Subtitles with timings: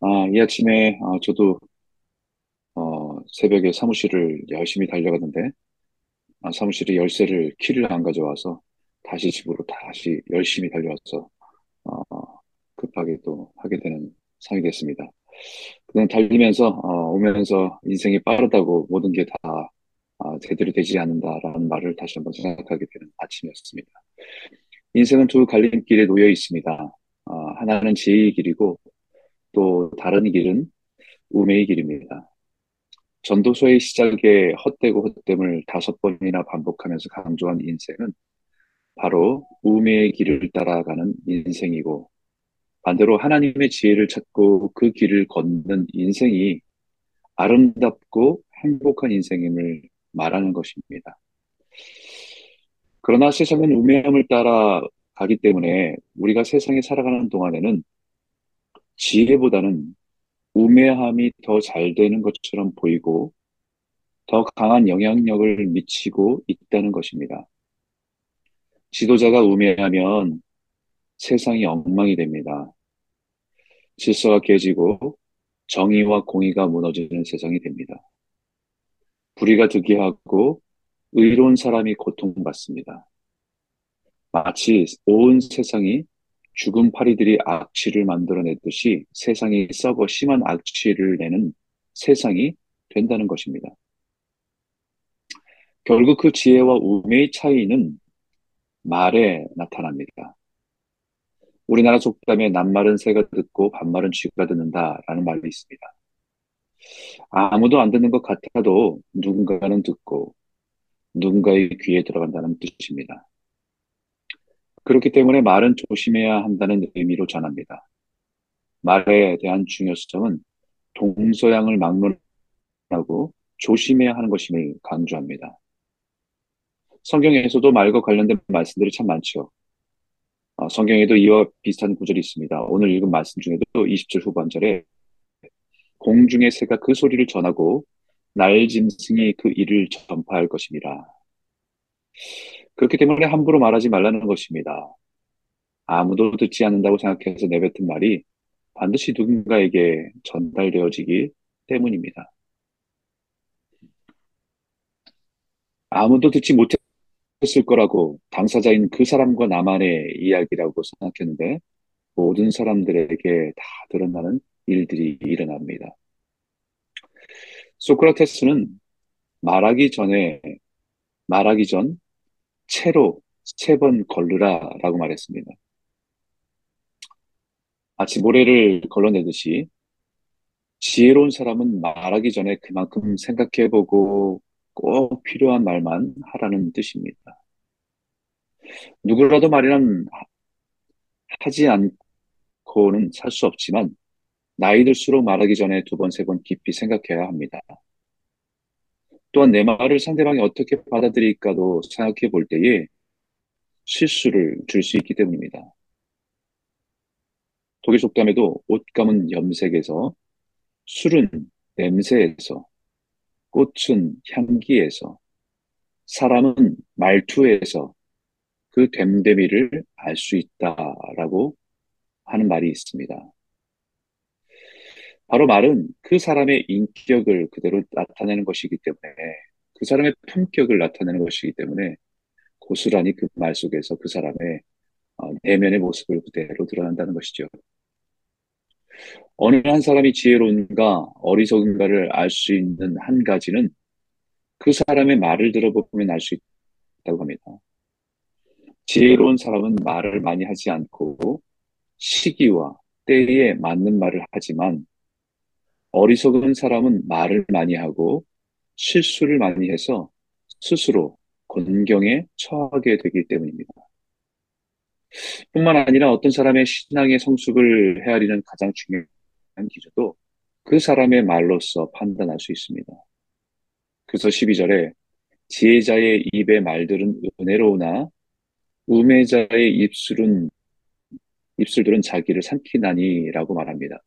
[0.00, 1.58] 아, 이 아침에 아, 저도
[2.74, 5.50] 어, 새벽에 사무실을 열심히 달려갔는데
[6.42, 8.60] 아, 사무실에 열쇠를 키를 안 가져와서
[9.02, 11.28] 다시 집으로 다시 열심히 달려와서
[11.84, 12.02] 어,
[12.76, 14.10] 급하게 또 하게 되는
[14.40, 15.04] 상황이 됐습니다.
[15.86, 19.34] 그냥 달리면서 어, 오면서 인생이 빠르다고 모든 게다
[20.18, 23.90] 아, 제대로 되지 않는다라는 말을 다시 한번 생각하게 되는 아침이었습니다.
[24.94, 26.70] 인생은 두 갈림길에 놓여 있습니다.
[27.26, 28.78] 아, 하나는 지혜의 길이고
[29.52, 30.70] 또 다른 길은
[31.30, 32.28] 우매의 길입니다.
[33.22, 38.12] 전도서의 시작에 헛되고 헛됨을 다섯 번이나 반복하면서 강조한 인생은
[38.96, 42.10] 바로 우매의 길을 따라가는 인생이고
[42.82, 46.60] 반대로 하나님의 지혜를 찾고 그 길을 걷는 인생이
[47.36, 49.82] 아름답고 행복한 인생임을
[50.12, 51.18] 말하는 것입니다.
[53.02, 54.82] 그러나 세상은 우매함을 따라
[55.14, 57.82] 가기 때문에 우리가 세상에 살아가는 동안에는
[59.00, 59.96] 지혜보다는
[60.54, 63.32] 우매함이 더 잘 되는 것처럼 보이고
[64.26, 67.46] 더 강한 영향력을 미치고 있다는 것입니다.
[68.90, 70.42] 지도자가 우매하면
[71.16, 72.70] 세상이 엉망이 됩니다.
[73.96, 75.16] 질서가 깨지고
[75.68, 77.94] 정의와 공의가 무너지는 세상이 됩니다.
[79.36, 80.60] 불의가 득이 하고
[81.12, 83.06] 의로운 사람이 고통받습니다.
[84.32, 86.04] 마치 온 세상이
[86.54, 91.52] 죽은 파리들이 악취를 만들어내듯이 세상이 썩어 심한 악취를 내는
[91.94, 92.54] 세상이
[92.90, 93.68] 된다는 것입니다.
[95.84, 97.98] 결국 그 지혜와 우매의 차이는
[98.82, 100.36] 말에 나타납니다.
[101.66, 105.94] 우리나라 속담에 낱말은 새가 듣고 반말은 쥐가 듣는다라는 말이 있습니다.
[107.30, 110.34] 아무도 안 듣는 것 같아도 누군가는 듣고
[111.14, 113.26] 누군가의 귀에 들어간다는 뜻입니다.
[114.90, 117.86] 그렇기 때문에 말은 조심해야 한다는 의미로 전합니다.
[118.80, 120.40] 말에 대한 중요성은
[120.94, 125.56] 동서양을 막론하고 조심해야 하는 것임을 강조합니다.
[127.04, 129.52] 성경에서도 말과 관련된 말씀들이 참 많죠.
[130.56, 132.60] 어, 성경에도 이와 비슷한 구절이 있습니다.
[132.62, 134.82] 오늘 읽은 말씀 중에도 20절 후반절에
[135.98, 137.84] 공중의 새가 그 소리를 전하고
[138.34, 141.06] 날 짐승이 그 일을 전파할 것입니다.
[142.80, 144.94] 그렇기 때문에 함부로 말하지 말라는 것입니다.
[145.84, 148.22] 아무도 듣지 않는다고 생각해서 내뱉은 말이
[148.72, 151.30] 반드시 누군가에게 전달되어지기
[151.66, 152.30] 때문입니다.
[155.90, 161.60] 아무도 듣지 못했을 거라고 당사자인 그 사람과 나만의 이야기라고 생각했는데
[162.14, 165.94] 모든 사람들에게 다 드러나는 일들이 일어납니다.
[167.78, 168.80] 소크라테스는
[169.42, 170.40] 말하기 전에
[171.26, 171.98] 말하기 전
[172.70, 175.50] 채로 세 번 걸르라 라고 말했습니다.
[177.96, 179.68] 마치 모래를 걸러내듯이
[180.80, 184.40] 지혜로운 사람은 말하기 전에 그만큼 생각해보고
[184.74, 187.38] 꼭 필요한 말만 하라는 뜻입니다.
[189.04, 190.06] 누구라도 말이란
[191.40, 193.96] 하지 않고는 살 수 없지만
[194.56, 197.60] 나이 들수록 말하기 전에 두 번, 세 번 깊이 생각해야 합니다.
[199.32, 202.86] 또한 내 말을 상대방이 어떻게 받아들일까도 생각해 볼 때에
[203.84, 205.72] 실수를 줄 수 있기 때문입니다.
[207.82, 210.14] 독일 속담에도 옷감은 염색에서
[210.86, 212.66] 술은 냄새에서
[213.50, 215.18] 꽃은 향기에서
[216.06, 217.94] 사람은 말투에서
[218.72, 221.56] 그 됨됨이를 알 수 있다라고
[222.24, 223.14] 하는 말이 있습니다.
[225.30, 229.00] 바로 말은 그 사람의 인격을 그대로 나타내는 것이기 때문에
[229.78, 231.96] 그 사람의 품격을 나타내는 것이기 때문에
[232.60, 234.60] 고스란히 그 말 속에서 그 사람의
[235.18, 237.48] 어, 내면의 모습을 그대로 드러난다는 것이죠.
[239.36, 243.70] 어느 한 사람이 지혜로운가 어리석은가를 알 수 있는 한 가지는
[244.58, 246.36] 그 사람의 말을 들어보면 알 수
[247.04, 247.42] 있다고 합니다.
[248.86, 251.40] 지혜로운 사람은 말을 많이 하지 않고
[251.98, 252.76] 시기와
[253.06, 254.86] 때에 맞는 말을 하지만
[255.92, 258.24] 어리석은 사람은 말을 많이 하고
[258.76, 260.10] 실수를 많이 해서
[260.60, 261.16] 스스로
[261.48, 263.72] 곤경에 처하게 되기 때문입니다.
[265.52, 270.14] 뿐만 아니라 어떤 사람의 신앙의 성숙을 헤아리는 가장 중요한 기준도
[270.64, 272.92] 그 사람의 말로서 판단할 수 있습니다.
[274.06, 274.92] 그래서 12절에
[275.48, 278.08] 지혜자의 입의 말들은 은혜로우나
[278.86, 280.50] 우매자의 입술은
[281.58, 283.98] 입술들은 자기를 삼키나니라고 말합니다.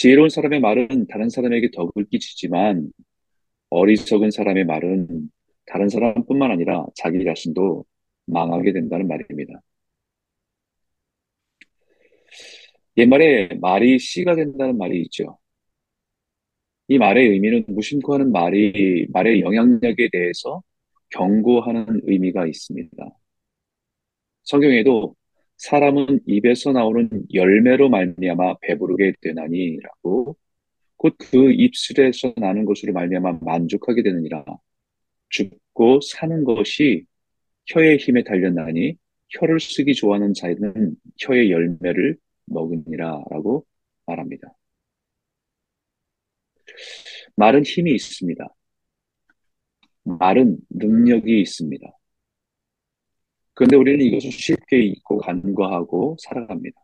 [0.00, 2.92] 지혜로운 사람의 말은 다른 사람에게 덕을 끼치지만
[3.70, 5.28] 어리석은 사람의 말은
[5.66, 7.84] 다른 사람뿐만 아니라 자기 자신도
[8.26, 9.60] 망하게 된다는 말입니다.
[12.96, 15.36] 옛말에 말이 씨가 된다는 말이 있죠.
[16.86, 20.62] 이 말의 의미는 무심코 하는 말이 말의 영향력에 대해서
[21.10, 22.96] 경고하는 의미가 있습니다.
[24.44, 25.16] 성경에도
[25.58, 30.36] 사람은 입에서 나오는 열매로 말미암아 배부르게 되나니라고
[30.96, 34.44] 곧 그 입술에서 나는 것으로 말미암아 만족하게 되느니라
[35.30, 37.06] 죽고 사는 것이
[37.66, 38.96] 혀의 힘에 달렸나니
[39.30, 42.16] 혀를 쓰기 좋아하는 자는 혀의 열매를
[42.46, 43.66] 먹으니라라고
[44.06, 44.48] 말합니다.
[47.36, 48.46] 말은 힘이 있습니다.
[50.04, 51.97] 말은 능력이 있습니다.
[53.58, 56.80] 그런데 우리는 이것을 쉽게 잊고 간과하고 살아갑니다.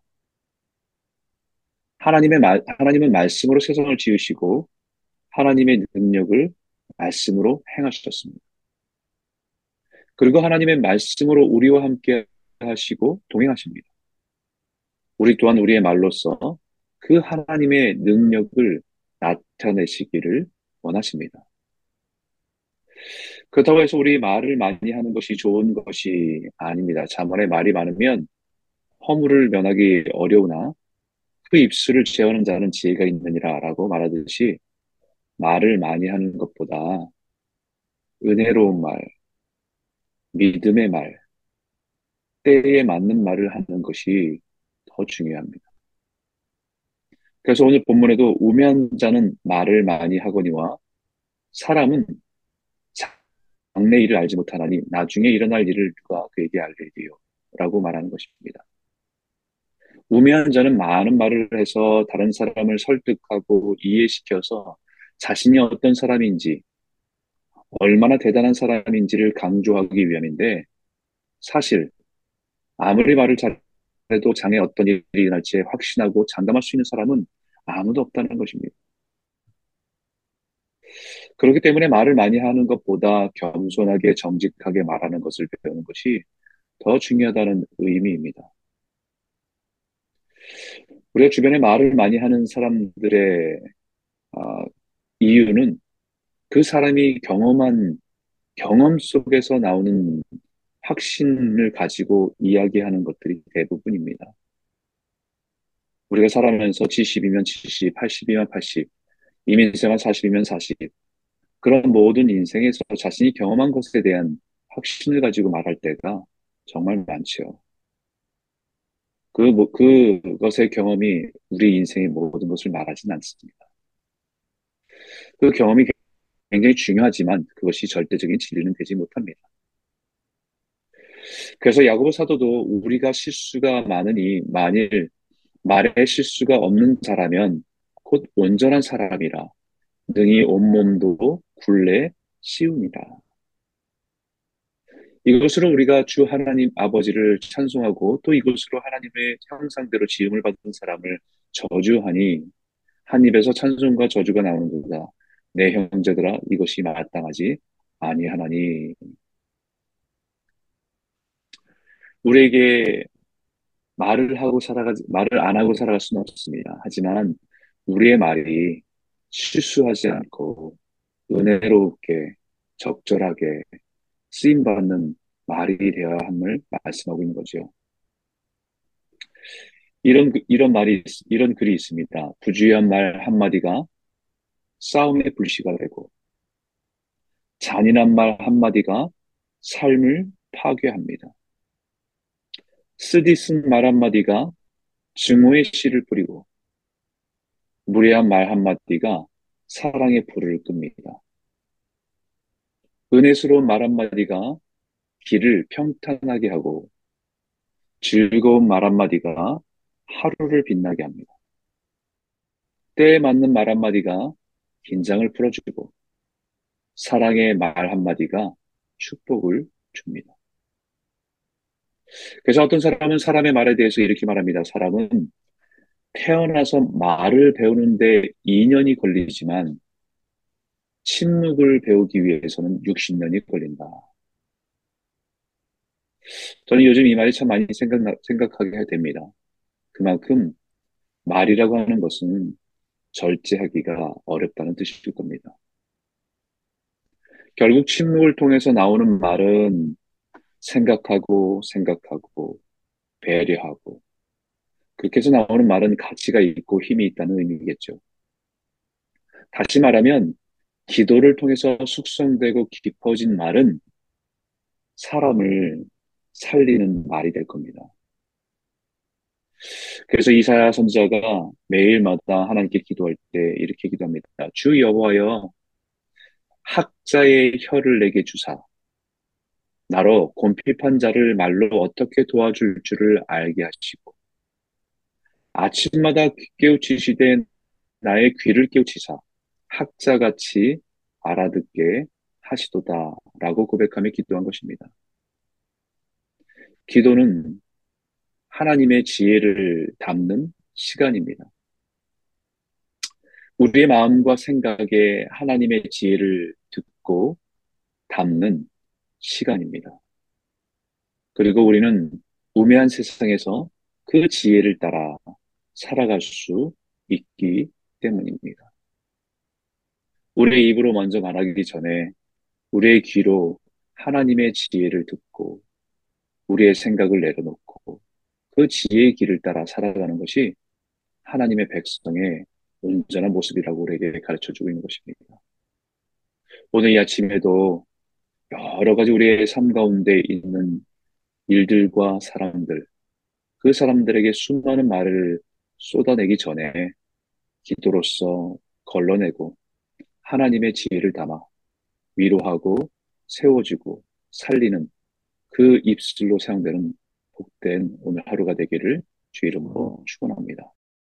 [1.98, 4.68] 하나님의 말, 하나님은 말씀으로 세상을 지으시고
[5.30, 6.52] 하나님의 능력을
[6.96, 8.40] 말씀으로 행하셨습니다.
[10.16, 12.26] 그리고 하나님의 말씀으로 우리와 함께
[12.58, 13.88] 하시고 동행하십니다.
[15.18, 16.58] 우리 또한 우리의 말로서
[16.98, 18.82] 그 하나님의 능력을
[19.20, 20.46] 나타내시기를
[20.82, 21.38] 원하십니다.
[23.54, 27.04] 그렇다고 해서 우리 말을 많이 하는 것이 좋은 것이 아닙니다.
[27.08, 28.26] 자문에 말이 많으면
[29.06, 30.72] 허물을 면하기 어려우나
[31.50, 34.58] 그 입술을 제어하는 자는 지혜가 있느니라 라고 말하듯이
[35.36, 36.76] 말을 많이 하는 것보다
[38.24, 39.00] 은혜로운 말,
[40.32, 41.16] 믿음의 말,
[42.42, 44.40] 때에 맞는 말을 하는 것이
[44.86, 45.64] 더 중요합니다.
[47.42, 50.76] 그래서 오늘 본문에도 우면 자는 말을 많이 하거니와
[51.52, 52.06] 사람은
[53.74, 57.18] 장래 일을 알지 못하나니 나중에 일어날 일을 누가 그에게 알리리요
[57.58, 58.64] 라고 말하는 것입니다.
[60.08, 64.76] 우매한 자는 많은 말을 해서 다른 사람을 설득하고 이해시켜서
[65.18, 66.62] 자신이 어떤 사람인지
[67.80, 70.64] 얼마나 대단한 사람인지를 강조하기 위함인데
[71.40, 71.90] 사실
[72.78, 77.26] 아무리 말을 잘해도 장에 어떤 일이 일어날지 확신하고 장담할 수 있는 사람은
[77.66, 78.74] 아무도 없다는 것입니다.
[81.36, 86.22] 그렇기 때문에 말을 많이 하는 것보다 겸손하게 정직하게 말하는 것을 배우는 것이
[86.80, 88.42] 더 중요하다는 의미입니다.
[91.14, 93.60] 우리가 주변에 말을 많이 하는 사람들의
[94.32, 94.64] 어,
[95.20, 95.80] 이유는
[96.50, 97.98] 그 사람이 경험한
[98.56, 100.22] 경험 속에서 나오는
[100.82, 104.26] 확신을 가지고 이야기하는 것들이 대부분입니다.
[106.10, 108.88] 우리가 살아면서 70이면 70, 80이면 80,
[109.46, 110.76] 이민생활 40이면 40,
[111.64, 114.38] 그런 모든 인생에서 자신이 경험한 것에 대한
[114.68, 116.22] 확신을 가지고 말할 때가
[116.66, 117.58] 정말 많죠.
[119.32, 123.58] 그, 뭐, 그것의 경험이 우리 인생의 모든 것을 말하진 않습니다.
[125.38, 125.86] 그 경험이
[126.50, 129.40] 굉장히 중요하지만 그것이 절대적인 진리는 되지 못합니다.
[131.58, 135.08] 그래서 야고보 사도도 우리가 실수가 많으니 만일
[135.62, 137.64] 말에 실수가 없는 자라면
[137.94, 139.48] 곧 온전한 사람이라
[140.08, 143.00] 능히 온몸도 굴레 씌웁니다.
[145.24, 151.18] 이것으로 우리가 주 하나님 아버지를 찬송하고 또 이것으로 하나님의 형상대로 지음을 받은 사람을
[151.52, 152.42] 저주하니
[153.06, 155.06] 한 입에서 찬송과 저주가 나오는도다.
[155.54, 157.56] 내 형제들아 이것이 마땅하지
[158.00, 158.94] 아니하나니
[162.22, 163.04] 우리에게
[163.96, 166.78] 말을 하고 살아가 말을 안 하고 살아갈 수는 없습니다.
[166.82, 167.34] 하지만
[167.86, 168.82] 우리의 말이
[169.30, 170.76] 실수하지 않고
[171.30, 172.34] 은혜롭게
[172.76, 173.62] 적절하게
[174.30, 175.14] 쓰임 받는
[175.46, 177.72] 말이 되어야 함을 말씀하고 있는 거죠.
[180.02, 182.32] 이런 이런 말이 이런 글이 있습니다.
[182.40, 183.84] 부주의한 말 한마디가
[184.80, 186.10] 싸움의 불씨가 되고
[187.58, 189.08] 잔인한 말 한마디가
[189.62, 191.28] 삶을 파괴합니다.
[192.98, 194.50] 쓰디 쓴 말 한마디가
[195.14, 196.46] 증오의 씨를 뿌리고
[197.86, 199.24] 무례한 말 한마디가
[199.66, 201.20] 사랑의 불을 끕니다.
[203.12, 204.56] 은혜스러운 말 한마디가
[205.26, 206.88] 길을 평탄하게 하고
[208.00, 209.58] 즐거운 말 한마디가
[210.06, 211.32] 하루를 빛나게 합니다.
[212.96, 214.32] 때에 맞는 말 한마디가
[214.84, 215.92] 긴장을 풀어주고
[216.94, 218.52] 사랑의 말 한마디가
[218.98, 220.34] 축복을 줍니다.
[222.44, 224.62] 그래서 어떤 사람은 사람의 말에 대해서 이렇게 말합니다.
[224.64, 225.32] 사람은
[226.14, 229.78] 태어나서 말을 배우는데 2년이 걸리지만
[231.04, 233.84] 침묵을 배우기 위해서는 60년이 걸린다.
[236.66, 239.20] 저는 요즘 이 말이 참 많이 생각, 생각하게 됩니다.
[239.92, 240.52] 그만큼
[241.24, 242.56] 말이라고 하는 것은
[243.12, 245.56] 절제하기가 어렵다는 뜻일 겁니다.
[247.56, 249.96] 결국 침묵을 통해서 나오는 말은
[250.60, 252.58] 생각하고 생각하고
[253.20, 254.03] 배려하고
[255.04, 258.00] 그렇게 해서 나오는 말은 가치가 있고 힘이 있다는 의미겠죠.
[259.52, 260.34] 다시 말하면
[260.86, 263.80] 기도를 통해서 숙성되고 깊어진 말은
[264.96, 265.84] 사람을
[266.32, 267.80] 살리는 말이 될 겁니다.
[270.08, 274.26] 그래서 이사야 선지자가 매일마다 하나님께 기도할 때 이렇게 기도합니다.
[274.54, 275.50] 주 여호와여
[276.62, 278.56] 학자의 혀를 내게 주사
[279.88, 284.13] 나로 곤핍한 자를 말로 어떻게 도와줄 줄을 알게 하시고
[285.54, 287.36] 아침마다 깨우치시되
[288.00, 289.16] 나의 귀를 깨우치사
[289.68, 290.80] 학자같이
[291.20, 292.06] 알아듣게
[292.42, 294.86] 하시도다라고 고백하며 기도한 것입니다.
[296.86, 297.60] 기도는
[298.48, 301.44] 하나님의 지혜를 담는 시간입니다.
[303.58, 307.38] 우리의 마음과 생각에 하나님의 지혜를 듣고
[308.08, 308.68] 담는
[309.20, 309.90] 시간입니다.
[311.32, 312.10] 그리고 우리는
[312.54, 313.68] 우매한 세상에서
[314.04, 315.16] 그 지혜를 따라
[315.74, 316.72] 살아갈 수
[317.08, 318.72] 있기 때문입니다.
[320.34, 322.10] 우리의 입으로 먼저 말하기 전에
[322.72, 323.58] 우리의 귀로
[323.94, 325.60] 하나님의 지혜를 듣고
[326.48, 328.00] 우리의 생각을 내려놓고
[328.56, 330.54] 그 지혜의 길을 따라 살아가는 것이
[331.24, 332.44] 하나님의 백성의
[332.82, 335.40] 온전한 모습이라고 우리에게 가르쳐 주고 있는 것입니다.
[336.72, 337.84] 오늘 이 아침에도
[338.80, 340.84] 여러 가지 우리의 삶 가운데 있는
[341.48, 342.86] 일들과 사람들,
[343.58, 345.40] 그 사람들에게 수많은 말을
[345.84, 346.72] 쏟아내기 전에
[347.62, 349.54] 기도로서 걸러내고
[350.22, 351.40] 하나님의 지혜를 담아
[352.16, 352.76] 위로하고
[353.26, 354.90] 세워주고 살리는
[355.50, 356.94] 그 입술로 사용되는
[357.34, 360.72] 복된 오늘 하루가 되기를 주 이름으로 축원합니다.